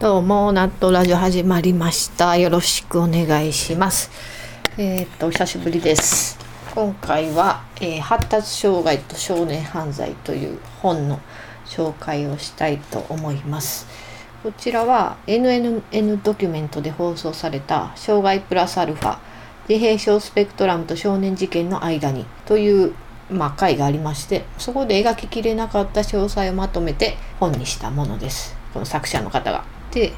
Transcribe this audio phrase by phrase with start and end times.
[0.00, 2.38] どうも、ナットラジオ始まりました。
[2.38, 4.10] よろしくお願いします。
[4.78, 6.38] えっ、と、お久しぶりです。
[6.74, 11.20] 今回は、えー、発達障害と少年犯罪という本の
[11.66, 13.86] 紹介をしたいと思います。
[14.42, 19.18] こちらは NNN ドキュメントで放送された障害プラスアルファ
[19.68, 22.94] 自閉症スペクトラムと少年事件の間にという
[23.30, 29.79] まあ、回がありましてそこで描ききれなかった詳細をまとめて本にしたものですこの作者の方が。
[29.90, 30.12] で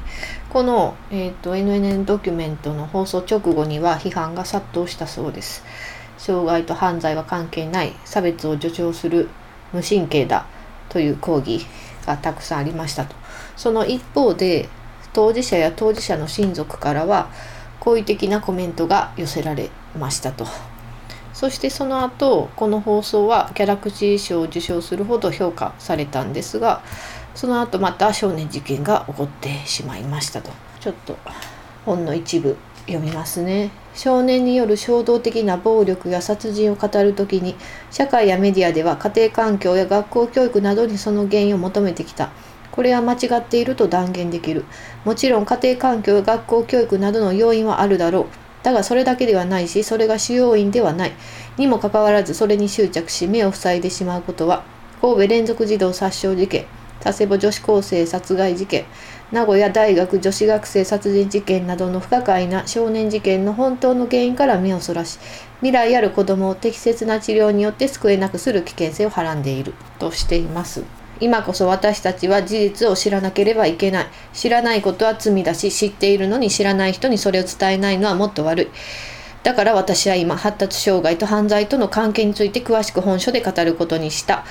[0.49, 5.63] この、えーと、NNN ドキュメントの放送直後には批判が殺到したそうです。
[6.17, 9.29] 障害と犯罪は関係ない差別を助長する
[9.73, 10.45] 無神経だ
[10.89, 11.65] という抗議
[12.05, 13.15] がたくさんありましたと。
[13.57, 14.69] その一方で
[15.11, 17.29] 当事者や当事者の親族からは
[17.79, 20.45] 好意的なコメントが寄せられましたと。
[21.33, 26.83] そしてその後この放送はギャラクシー賞を受賞するほど評価されたんですが
[27.35, 30.51] その後また少年事件が起こってしまいましたと。
[30.79, 31.17] ちょっと
[31.85, 32.55] 本の一部
[32.87, 33.71] 読みますね。
[33.95, 37.55] 少年による衝動的な暴力や殺人を語る時に
[37.91, 42.31] 社会やメディアでは家庭環境や学校教育などにその原因を求めてきた。
[42.71, 44.65] これは間違っていると断言できる。
[45.05, 48.25] もちろん家庭環境や学校教育などの要因はあるだろう。
[48.63, 51.11] だがそれだけではないし、それが主要因ではない。
[51.57, 54.63] にもかかわらずそれに執着し目を塞いでしまうことは、
[55.01, 56.65] 神戸連続児童殺傷事件、
[57.03, 58.85] 佐世保女子高生殺害事件、
[59.33, 65.19] 名古屋大学女子学生殺人事件などの不可解な少年事件の本当の原因から目をそらし、
[65.57, 70.83] 未来ある子供を適切な治療によって救えなくする危険性をはらんでいるとしています。
[71.19, 74.05] 今こそ私たちは事実を知らなければいけない。
[74.31, 78.67] 知らないことは罪だし、知っているのに知らない人にそれを伝えないのはもっと悪い。
[79.43, 84.45] だから私は今、発達障害と犯罪との関係について詳しく本書で語ることにした。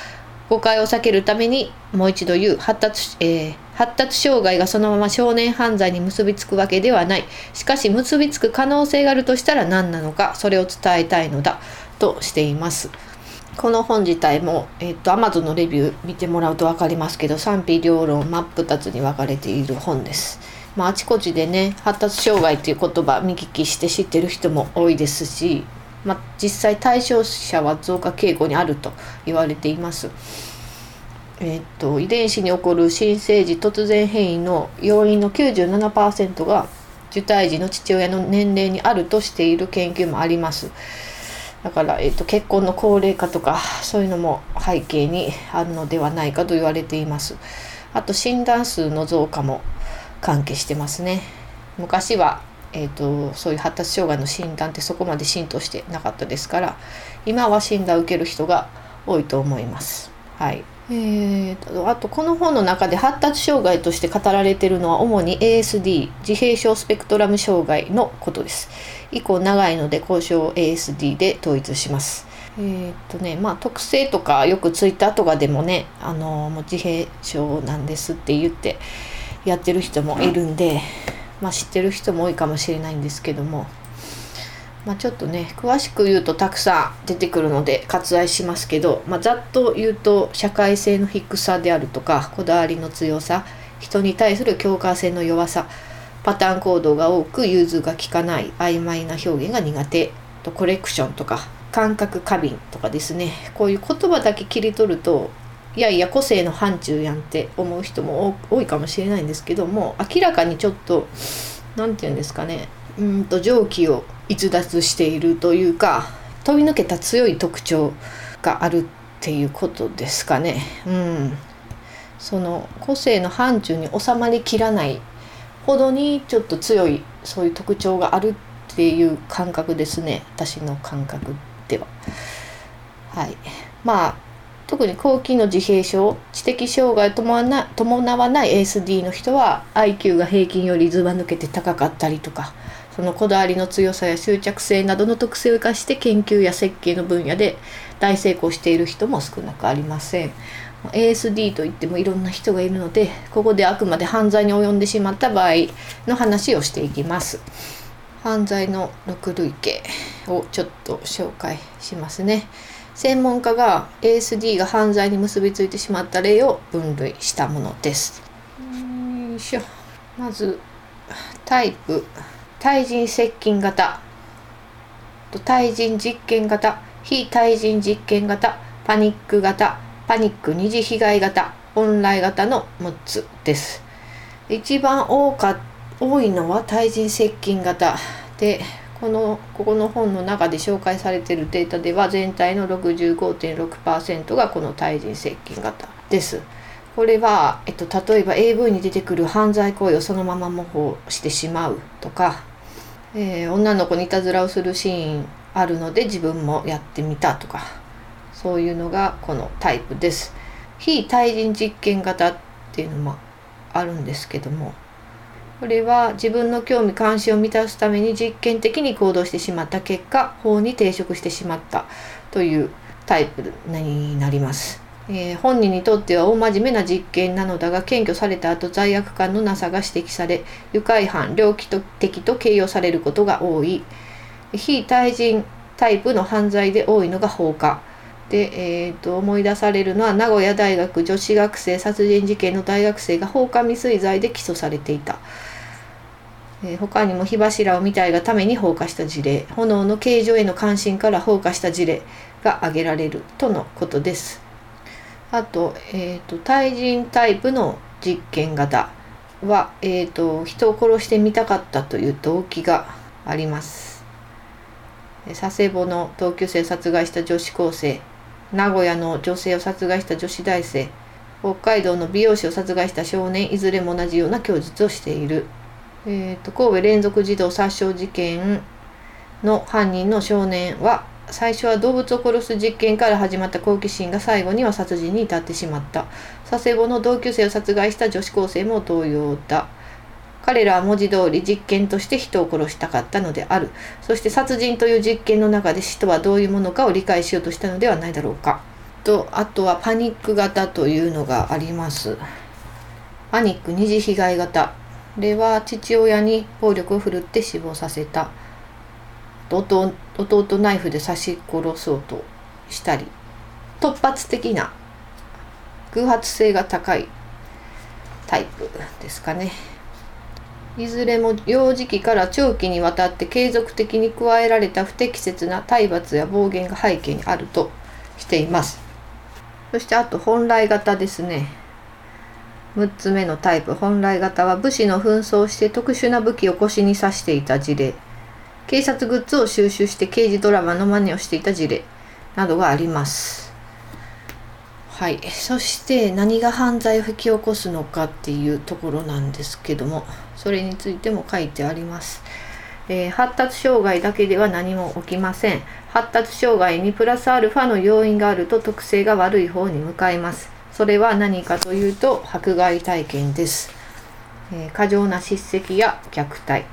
[0.53, 11.59] 誤解を避けるためにもう一度言う発達,、えー、発達障害がそのまま少年犯罪に結びつくわけではないしかし結びつく可能性があるとしたら何なのかそれを伝えたいのだ
[11.99, 12.91] としています。
[13.57, 20.41] この本自体も、えっ、と、Amazon のレビュー見てもらうと分かりますけど、賛否両論真っ二つに分かれている本です。
[20.75, 25.65] まあ、あちこちでね、発達障害という言葉見聞きして知ってる人も多いですし、
[26.05, 28.93] まあ、実際対象者は増加傾向にあると
[29.25, 30.11] 言われています。
[31.41, 36.69] えっ、と、遺伝子に起こる新生児突然変異の要因の97%が
[37.11, 40.71] 受胎児の父親の年齢にあるとしている研究もあります。
[41.63, 47.37] だから、えーと、結婚の高齢化とかそういうのも背景にあるのではないかと言われています。
[47.95, 49.61] あと診断数の増加も
[50.21, 51.23] 関係してますね。
[51.79, 52.41] 昔は、
[52.73, 56.77] えーと、そういう発達障害の診断ってそこまで浸透してなかったですから
[57.27, 58.69] 今は診断を受ける人が
[59.07, 60.11] 多いと思います。
[60.39, 68.69] はい、えーと、あとこの本の中で発達障害として語られているのは主に ASD 自閉症スペクトラム障害のことです。
[69.13, 72.27] 以降長いので交渉 ASD で統一します。
[72.59, 78.79] えー、っとねまあ特性とかよくツイッターとかでもねあの自閉症なんですって言って
[79.45, 80.81] やってる人もいるんで、
[81.43, 83.67] まあ、知ってる人も多いかもしれないんですけども、
[84.87, 93.45] まあ、ちょっとね詳しく言うとたくさん出てくるので割愛しますけど、まあ、ざっと言うと社会性の低さであるとかこだわりの強さ
[93.81, 95.69] 人に対する共感性の弱さ
[96.23, 100.13] パターン行動が多く融通が利かない曖昧な表現が苦手
[100.45, 101.41] とコレクションとか
[101.73, 103.33] 感覚過敏とかですね。
[103.55, 105.31] こういう言葉だけ切り取ると
[105.75, 111.07] いやいや個性の範疇やんって思う人も多いかもしれないんですけども明らかにちょっと
[111.77, 112.69] 何て言うんですかね
[112.99, 116.09] うんと蒸気を逸脱しているというか
[116.45, 117.93] 飛び抜けた強い特徴
[118.43, 118.85] があるっ
[119.21, 120.63] ていうことですかね。
[120.85, 121.39] うん、
[122.19, 125.01] その個性の範疇に収まりきらない
[125.65, 131.35] ほどにちょっと強いそういう特徴があるっていう感覚ですね私の感覚
[131.69, 131.87] では。
[133.11, 133.37] はい、
[133.85, 134.32] まあ
[134.73, 142.55] 特に後期の自閉症知的障害を伴わない ASD の人は IQ が平均よりずば抜けて高かったりとか
[142.97, 147.59] そのこだわりの強さや執着性などの特性を生かして研究や設計の分野で
[148.01, 150.33] 大成功している人も少なくありません。
[150.85, 155.53] ASD といってもいろんな人がいるのでここであくまで犯罪に及んでしまった場合
[156.09, 157.41] の話をしていきます
[158.23, 162.49] 犯罪の6類型をちょっと紹介しますね
[162.95, 168.23] 専門家が ASD が犯罪に結びついてしまった例を分類したものです。
[168.61, 169.61] よいしょ。
[170.19, 170.59] まず
[171.45, 172.05] タイプ。
[172.59, 174.01] 対人接近型。
[175.45, 176.81] 対人実験型。
[177.03, 178.57] 非対人実験型。
[178.85, 179.79] パニック型。
[180.07, 181.55] パニック二次被害型。
[181.75, 183.83] オンライン型の6つです。
[184.49, 185.59] 一番多か
[185.99, 187.97] 多いのは対人接近型。
[188.39, 188.61] で
[189.03, 196.41] このここの本の中で紹介されているデータでは全体の65.6%がこの対人接近型です。
[196.95, 202.45] これは、えっと、例えば AV に出てくる犯罪行為をそのまま模倣してしまうとか、
[203.13, 207.65] えー、女の子にいたずらをするシーンあるので自分もやってみたとか
[208.33, 210.33] そういうのがこのタイプです。
[210.79, 212.37] 非対人実験型っ
[212.71, 213.17] ていうのも
[213.73, 214.75] あるんですけども
[215.63, 221.85] これは自分の興味関心を満たすために実験的に行動してしまった結果法に抵触してしまった
[222.33, 222.69] という
[223.07, 224.83] タイプになります。
[225.09, 230.43] えー、本人にとっては大真面目な実験なのだが検挙された後罪悪感のなさが指摘され
[230.73, 231.69] 愉快犯猟奇
[232.01, 233.85] 的と形容されることが多い。
[234.53, 235.45] 非対人
[235.77, 237.81] タイプの犯罪で多いのが放火。
[238.31, 245.19] で、えーと、思い出されるのは名古屋大学女子学生殺人事件の大学生が放火未遂罪で起訴されていた、
[246.65, 249.47] え、他にも火柱を見たいがために放火した事例。
[249.57, 252.03] 炎の形状への関心から放火した事例
[252.45, 254.41] が挙げられるとのことです。
[255.31, 258.91] あと,、えーと、対人タイプの実験型
[259.45, 262.87] は、えーと、人を殺してみたかったという動機が
[263.27, 264.05] あります。
[265.29, 268.01] 佐世保の同級生を殺害した女子高生
[268.53, 270.89] 名古屋の女性を殺害した女子大生
[271.41, 275.47] 北海道の美容師を殺害した少年いずれも同じような供述をしている、
[276.05, 278.61] えーと神戸連続児童殺傷事件
[279.43, 286.07] の犯人の少年は最初は動物を殺す実験から始まった好奇心が最後には殺人に至ってしまった。
[286.49, 289.69] 佐世保の同級生を殺害した女子高生も同様だ。
[290.43, 293.71] 彼らは文字通り実験として人を殺したかったのである。
[294.03, 298.61] そして殺人という実験の中で死とはどういうものかを理解しようとしたのではないだろうか。
[299.05, 302.19] とあとはパニック型というのがあります。
[303.31, 304.82] パニック二次被害型。
[305.19, 308.31] れは父親に暴力を振るって死亡させた。
[309.51, 312.25] 弟弟ナイフで刺し殺そうと
[312.71, 313.07] したり。
[313.81, 314.73] 突発的な
[315.93, 317.09] 偶発性が高い
[318.27, 318.71] タイプ
[319.01, 319.51] ですかね。
[320.79, 327.71] いずれも幼児期から長期にわたって継続的に加えられた不適切な体罰や暴言が背景にあると
[328.17, 328.81] しています。
[329.71, 331.62] そしてあと本来型ですね。
[332.77, 337.95] 6つ目のタイプ本来型は武士の紛争して特殊な武器を腰に刺していた事例
[338.67, 341.85] 警察グッズを収集して刑事ドラマの真似をしていた事例
[342.37, 343.53] などがあります。
[344.89, 350.05] はい、そして何が犯罪を引き起こすのかっていうところなんですけども
[350.37, 352.23] それについても書いてあります。
[352.89, 355.63] えー、発達障害だけでは何も起きません。
[355.89, 360.52] 発達障害にプラスアルファの要因があると特性が悪い方に向かいます。
[360.73, 363.71] それは何かというと迫害体験です。
[364.53, 366.65] えー、過剰な叱責や虐待。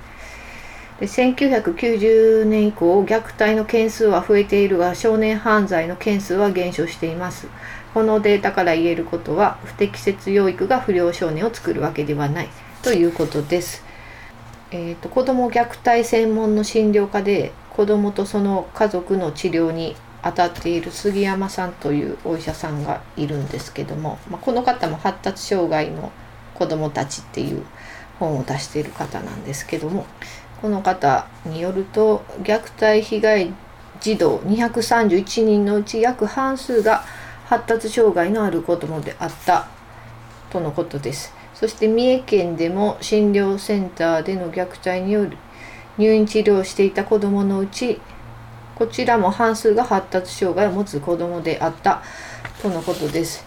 [1.00, 7.48] で1990年以降虐待の件数は増えているが少年犯罪の件数は減少しています
[7.94, 12.50] このデータから言えることは不適切養育が不良少年を作るわけではない
[12.84, 13.84] ということです、
[14.72, 26.12] えーと、子ども虐待専門の診療科で子どもとその家族の治療に当たっている杉山さんというお医者さんがいるんですけども、まあ、この方も発達障害の
[26.56, 27.63] 子どもたちっていう
[28.19, 30.06] 本を出している方なんですけども
[30.61, 33.54] この方によると虐待被害
[34.02, 37.04] 児童231人のうち約半数が
[37.45, 39.68] 発達障害のある子どもであった
[40.49, 41.33] とのことです。
[41.54, 45.38] そして三重県でも診療センターでの虐待による
[45.97, 47.99] 入院治療をしていた子どものうち
[48.80, 52.02] こちらも半数が発達障害を持つ子どもであった
[52.62, 53.45] とのことです。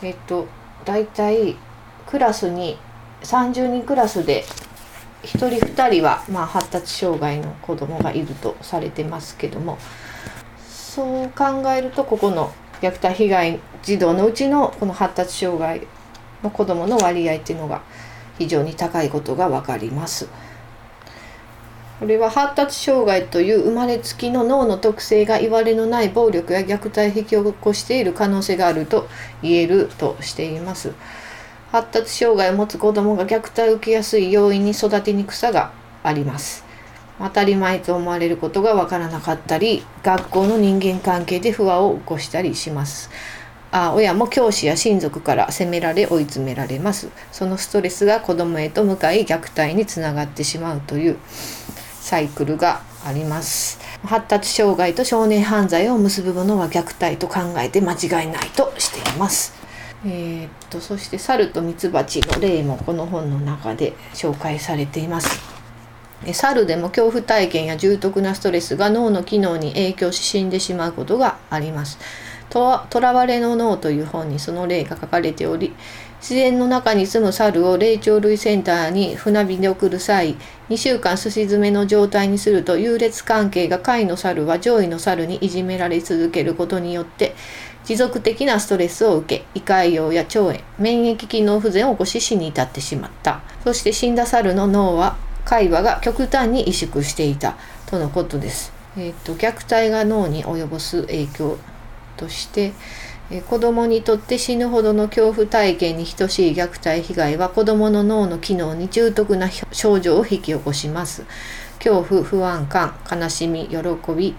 [0.00, 0.46] えっと
[0.84, 1.56] 大体
[2.06, 2.78] クラスに
[3.22, 4.44] 30人クラスで
[5.24, 9.76] 1人2人は、まあ、発達障害の子どもがいるとされてますけども
[10.68, 15.86] そう考えるとここの虐待被害児童のうちのこの発達障害
[16.44, 17.82] の子どもの割合っていうのが
[18.38, 20.28] 非常に高いことが分かります。
[22.00, 29.06] これは発達障害という生まれつきの脳の特性がいわれのない暴力や虐待を引き起こしている可能性があると
[29.42, 30.94] 言えるとしています。
[31.70, 36.64] 発達障害を持つ子どもが虐待を受けやすい要因に育てにくさがあります。
[37.18, 43.10] 当たり前と思われることがわからなかったり学校の人間関係で不和を起こしたりします。
[43.72, 47.10] あ親も教師や親族から責められ追い詰められます。
[47.30, 51.18] そのストレスが子どもへと向かい虐待につながってしまうという
[52.00, 53.78] サイクルがあります。
[54.04, 59.54] 発達障害と少年犯罪を結ぶものは虐待と考えて間違いないとしています。
[60.04, 65.40] えー、っとそして猿とミツバチの例もこの本の中で紹介されています。
[66.32, 71.98] 猿でも恐怖体験や重篤なストレスが脳の機能に影響し死んでしまうことがあります。
[72.50, 75.72] とらわれの脳という本にその例が書かれており
[76.20, 80.36] 自然の中に住む猿を霊長類センターに船便で送る際
[80.68, 86.50] 2週間すし詰めの状態にすると優劣関係が下位の猿は上位の猿にいじめられ続ける。
[86.60, 87.34] ことによって
[87.84, 93.40] 持続的なストレスを受け胃潰瘍や腸炎免疫機能不全を起こし死に至ってしまった。
[93.64, 95.16] そして死んだ猿の脳は
[95.46, 97.56] 海馬が極端に萎縮していた。
[97.86, 98.72] とのことです。
[98.96, 101.56] えーと、と虐待が脳に及ぼす影響。
[102.20, 102.72] として
[103.32, 111.24] え子供にとって死ぬほどの恐怖体験に等しい虐待被害は子供の脳の機能に重篤な症状を引き起こします。
[111.78, 113.78] 恐怖、不安感、悲しみ、喜
[114.12, 114.34] び、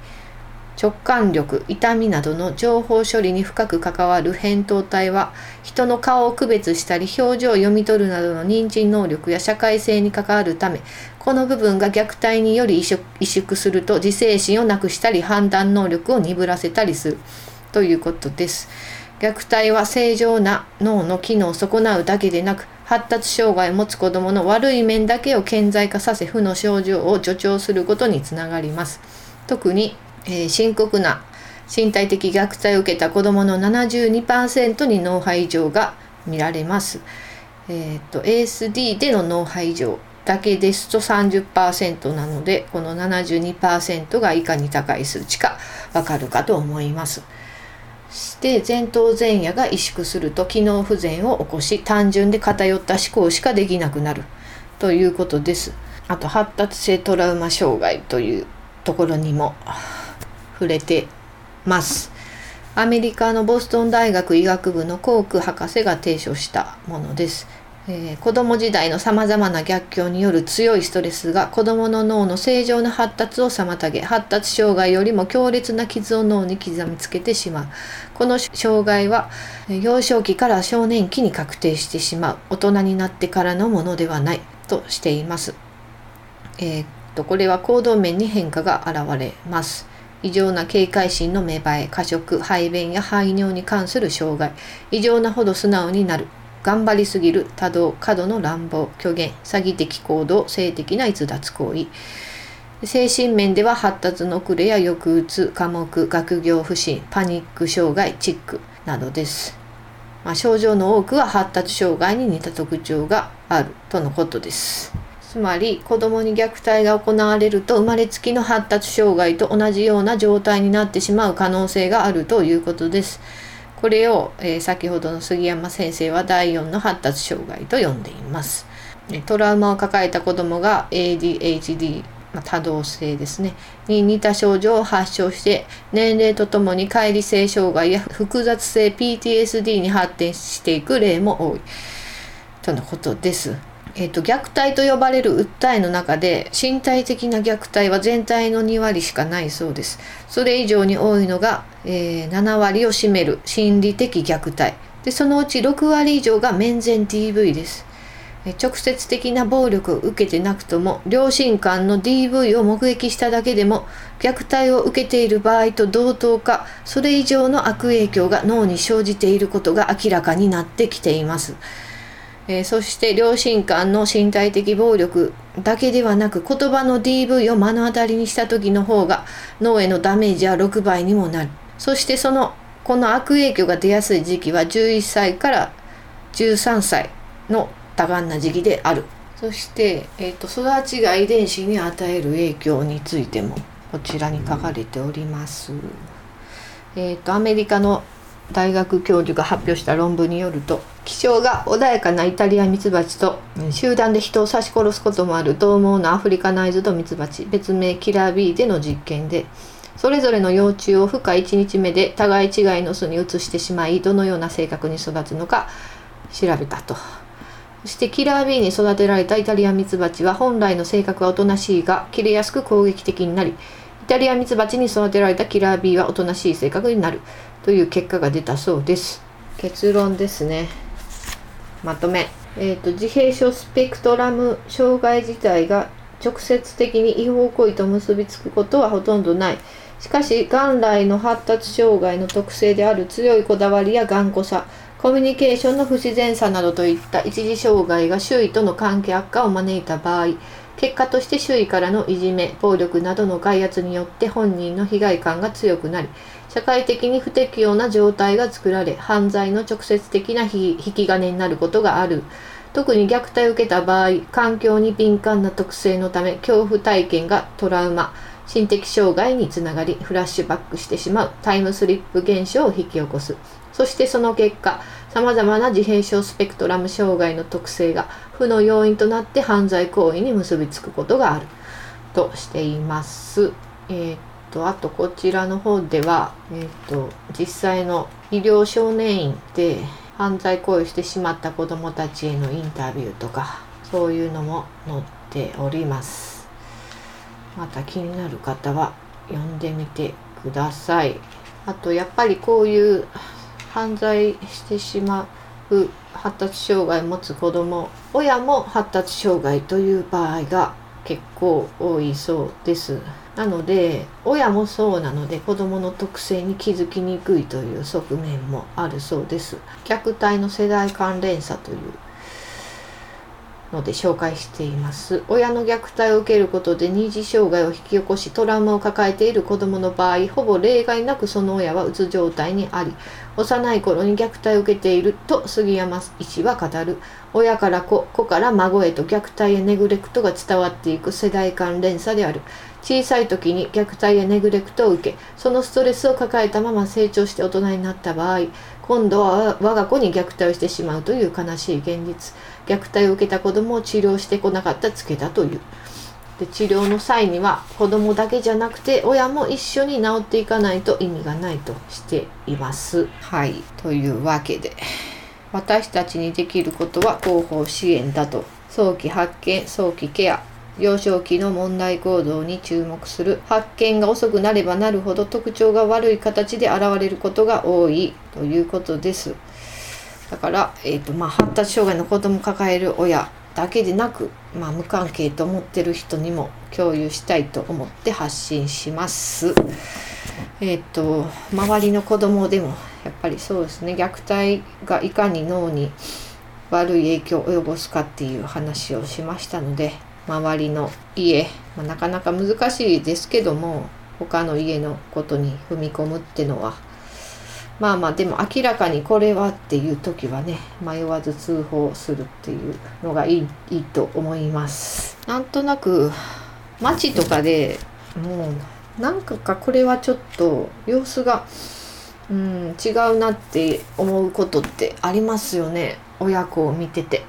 [0.82, 5.32] 直感力、痛みなどの情報処理に深く関わる扁桃体は
[5.64, 10.82] 人の顔を区別したり表情を読み取るなどの認知能力や社会性に関わるため
[11.20, 17.18] この部分が虐待により萎縮すると自制心をなくしたり判断能力を鈍らせたりする。
[17.72, 18.70] ということです。
[19.20, 29.00] 虐待は正常な脳の機能を損なうだけでなく発達障害を持つ子どもの悪い面だけを顕在化させ負の症状を助長することにつながります。
[29.48, 31.24] 特に、えー、深刻な
[31.74, 35.94] 身体的虐待を受けた子どもの72%に脳波異常が
[36.26, 37.00] 見られます。
[37.70, 45.58] えーと、ASD での脳波異常だけですと30%なのでこの72%がいかに高い数値か
[45.94, 47.24] わかるかと思います。
[48.12, 54.24] して前頭前野が萎縮すると機能不全を起こし単純で偏った思考しかできなくなる
[54.80, 55.74] ということです。
[56.08, 58.46] あと発達性トラウマ障害という
[58.84, 59.56] ところにも
[60.54, 61.08] 触れて
[61.66, 62.12] ます。
[62.76, 67.48] アメリカのボストン大学医学部のコーク博士が提唱したものです。
[67.88, 77.66] えー、子供時代のさまざまな逆境による強いストレスが子供の脳の正常な発達を妨げ発達障害よりも強烈な傷を脳に刻みつけてしまう。
[78.14, 79.32] この障害は
[79.68, 82.38] 幼少期から少年期に確定してしまう。
[82.52, 85.56] 大人になってからのものではないとしています、
[86.60, 86.86] えー、っ
[87.16, 89.88] とこれは行動面に変化が現れます。
[90.24, 94.52] 異常な警戒心の芽生え過食排便や排尿に関する障害。
[94.92, 96.28] 異常なほど素直になる。
[96.64, 101.88] 頑張りすぎる多動過度の乱暴虚言詐欺的行動性的な逸脱行為。
[102.84, 109.56] 精神面では発達の遅れや抑うつ科目学業不振パニック障害チックなどです、
[110.26, 114.92] まあ、症状の多くは発達障害に似た特徴があるとのことです。
[115.22, 123.22] つまり子供に虐待が行われると生まれつきの発達障害と同じような状態になってしまう可能性があるということです。
[123.82, 128.68] これを、えー、先ほどの杉山先生は第4の発達障害と呼んでいます。
[129.26, 133.54] トラウマを抱えた子どもが ADHD、ま、多動性ですね
[133.88, 141.62] に似た症状を発症して年齢とともに乖離性障害や複雑性 PTSD に発展していく例も多い
[142.62, 143.71] とのことです。
[143.96, 150.00] えーと、虐待と呼ばれる訴えの中で身体的な虐待は全体の2割しかないそうです。
[150.28, 157.86] それ以上に多いのが、えー、7割を占める心理的虐待でそのうち6割以上が面前 DV です
[158.46, 158.54] え。
[158.62, 163.88] 直接的な暴力を受けてなくとも両親間の DV を目撃しただけでも
[164.20, 171.56] 虐待を受けている場合と同等かそれ以上の悪影響が脳に生じていることが明らかになってきています。
[172.48, 175.34] えー、そして両親間の身体的暴力
[175.64, 179.26] だけではなく言葉の DV を目の当たりにした時の方が
[179.60, 185.74] 脳へのダメージは6倍にもなるそしてそのこの悪影響が出やすい時期は11歳から
[186.34, 187.10] 13歳
[187.50, 189.06] の多感な時期である
[189.36, 193.56] そして、えーと、育ちが遺伝子に与える影響についても
[193.92, 195.74] こちらに書かれております。
[196.96, 198.04] えーとアメリカの
[198.52, 203.40] 大学教授が発表した論文によると気性が穏やかなイタリアミツバチと
[203.72, 209.46] 集団で人を刺し殺すこともある獰猛なアフリカナイズドミツバチ別名キラー B での実験で
[209.98, 215.68] それぞれの幼虫を孵化1日目で互い違いの巣に移してしまいどのような性格に育つのか
[216.32, 216.96] 調べたと。
[217.84, 223.54] そしてキラー B に育てられたイタリアミツバチは本来の性格はおとなしいが切れやすく攻撃的になりイ
[224.12, 227.22] タリアミツバチに育てられたキラー B はおとなしい性格になる
[227.64, 229.24] という結果が出たそうです。
[229.56, 230.68] 結論ですね。
[231.82, 232.28] まとめ、
[232.58, 235.88] えーと、自閉症スペクトラム障害自体が
[236.22, 239.58] 直接的に違法行為と結びつくことはほとんどない。
[240.02, 244.66] しかし元来の発達障害の特性である強いこだわりや頑固さ
[244.98, 250.28] コミュニケーションの不自然さなどといった一時障害が周囲との関係悪化を招いた場合
[250.82, 256.10] 結果として周囲からのいじめ暴力などの外圧によって本人の被害感が強くなり
[256.50, 262.24] 社会的に不適応な状態が作られ犯罪の直接的な引き金になることがある。
[262.74, 268.14] 特に虐待を受けた場合環境に敏感な特性のため恐怖体験がトラウマ
[268.48, 273.36] 心的障害につながりフラッシュバックしてしまうタイムスリップ現象を引き起こす。
[273.74, 278.08] そしてその結果さまざまな自閉症スペクトラム障害の特性が
[278.42, 281.46] 負の要因となって犯罪行為に結びつくことがある
[282.14, 283.52] としています。
[283.90, 284.20] えー、っ
[284.52, 289.78] とあとこちらの方では、えー、っと実際の医療少年院で
[290.18, 296.48] 犯罪行為してしまった子どもたちへのインタビューとかそういうのも載っております。
[297.58, 298.94] また気になる方は
[299.28, 301.20] 読んでみてください。
[301.66, 303.06] あとやっぱりこういう
[303.74, 305.28] 犯罪してしまう
[306.14, 310.74] 発達障害を持つ子ども親も発達障害という場合が
[311.04, 313.00] 結構多いそうです。
[313.36, 319.58] なので親もそうなので子どもの特性に気づきにくいという側面もあるそうです。
[319.86, 321.78] 虐待の世代関連差という
[323.72, 325.24] ので紹介しています。
[325.28, 332.94] 親の虐待を受けることで二次障害を引き起こしトラウマを抱えている子どもの場合ほぼ例外なくその親はうつ状態にあり
[333.38, 336.98] 幼い頃に虐待を受けていると杉山医師は語る。
[337.34, 342.42] 親から子子から孫へと虐待やネグレクトが伝わっていく世代間連鎖である。
[342.82, 348.48] 小さい時に虐待やネグレクトを受けそのストレスを抱えたまま成長して大人になった場合
[348.82, 352.34] 今度は我が子に虐待をしてしまうという悲しい現実。
[352.68, 355.60] 虐待を受けた子どもを治療してこなかったつけだという。
[356.40, 363.08] で治療の際には子どもだけじゃなくて親も一緒に治っていかないと意味がないとしています。
[363.22, 364.72] はいというわけで
[365.52, 368.44] 私たちにできることは後方支援だと。
[368.70, 370.42] 早期発見早期ケア
[370.80, 373.42] 幼少期の問題行動に注目する。
[373.48, 379.36] 発見が遅くなればなるほど特徴が悪い形で現れることが多いということです。
[380.32, 389.54] だから、えーとまあ、発達障害の子供を抱える親だけでなく、まあ、無関係と思ってる人にも共有したいと思って発信します。
[390.62, 392.70] えっ、ー、と周りの子供でも
[393.04, 395.92] やっぱりそうですね虐待がいかに脳に
[396.70, 399.92] 悪い影響を及ぼすかっていう話をしましたので
[400.28, 403.90] 周りの家、まあ、なかなか難しいですけども
[404.20, 406.76] 他の家のことに踏み込むってのは
[407.82, 415.18] まあまあでも明らかにこれはっていう時はね迷わず通報するっていうのがいいいいと思います。
[415.28, 416.12] なんとなく
[416.80, 417.80] 街とかで
[418.16, 418.50] も
[419.00, 421.48] うなんかかこれはちょっと様子が
[422.30, 425.98] うん違うなって思うことってありますよね。
[426.20, 427.24] 親子を見てて。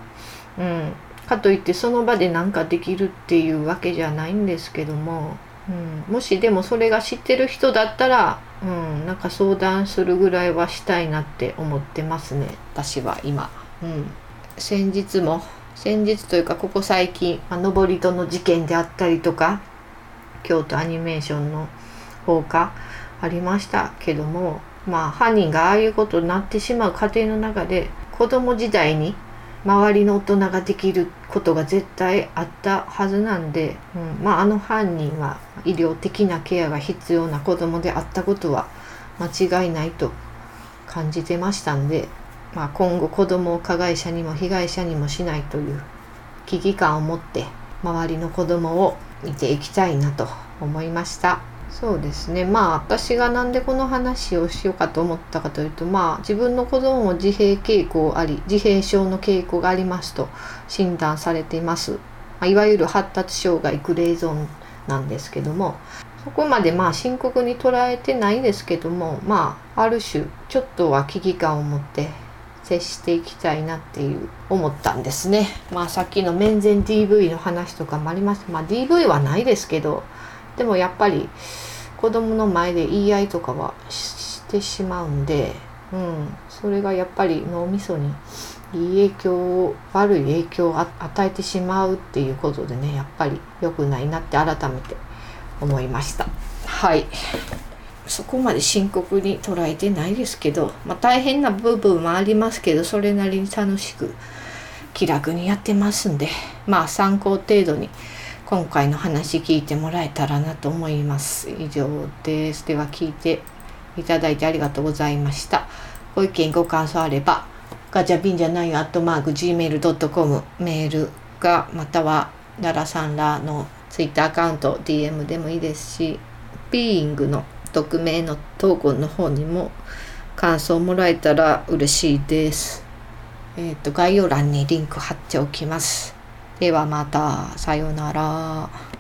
[0.59, 0.93] うん、
[1.27, 13.51] かといってその場で何かできるっていうわけじゃないんですけども、うん、もしでもそれが知ってる人だったら、うん、なんか相談するぐらいはしたいなって思ってますね私は今。
[13.83, 14.07] うん、
[14.57, 15.43] 先日も
[15.75, 19.61] 先日というかここ最近、まあ、登戸の事件であったりとか
[20.45, 21.69] 京都アニメーションの
[22.27, 22.73] 放火
[23.21, 29.15] ありましたけどもまあ犯人がああいうことになってしまう過程の中で子供時代に
[29.65, 38.69] 周りの大人ができることが絶対あったはずなんで、うん、まああの犯人は医療的なケアが必要な子供であったことは
[39.21, 40.11] 間違いないと
[40.87, 42.09] 感じてましたんで、
[42.55, 45.81] まあ、今後子供を加害者にも被害者にもしないという
[46.47, 47.45] 危機感を持って
[47.83, 50.27] 周りの子供を見ていきたいなと
[50.61, 51.52] 思いました。
[51.83, 52.45] そうですね。
[52.45, 60.29] まあ私が何でこの話をしようかと思ったかというとまあ自分の子供も自閉傾向あり自閉症の傾向がありますと
[60.69, 61.99] 診断されています、ま
[62.43, 64.47] あ、いわゆる発達障害グレーゾーン
[64.87, 65.75] なんですけども
[66.23, 72.11] そこまでまあ深刻に捉えてないですけどもまあある種ちょっとは危機感を持って
[72.63, 75.49] 接していきたいなっていう思ったんですね。
[75.73, 78.53] まあさっきの面前 DV の話とかもありました。
[78.53, 80.05] まあ DV はないですけど
[80.57, 81.29] でもやっぱり
[82.03, 85.53] 子供の前で言い合いとかはしてしまうんで、
[85.93, 88.13] うん、それがやっぱり脳みそに
[88.75, 90.91] いい影響を悪い影響を与
[91.25, 94.97] えてしまうっていうことでねやっぱり良くないなって改めて
[95.61, 96.27] 思いました。
[96.67, 97.07] はい。
[98.09, 104.13] そこまで深刻に捉えてないですけど、まあ、大変な部分もありますけどそれなりに楽しく
[104.93, 106.29] 気楽にやってますんで
[106.67, 107.89] まあ参考程度に
[108.47, 111.51] 今回の話聞いてもらえたらなと思います。
[111.51, 111.89] 以上
[112.23, 112.67] です。
[112.67, 113.43] では聞いて
[113.97, 115.67] いただいてありがとうございました。
[116.15, 117.53] ご意見ご感想あれば
[117.93, 126.19] ガチャピンじゃないよ、アットマーク、gmail.com メールが、または、ララさんらのツイッターアカウント、DM でもいいですし、
[126.71, 129.71] ピーイングの匿名の投稿の方にも
[130.37, 132.83] 感想もらえたら嬉しいです。
[133.59, 136.22] えっ、と、概要欄にリンク貼っておきます。
[136.63, 138.92] ではまた、さようなら。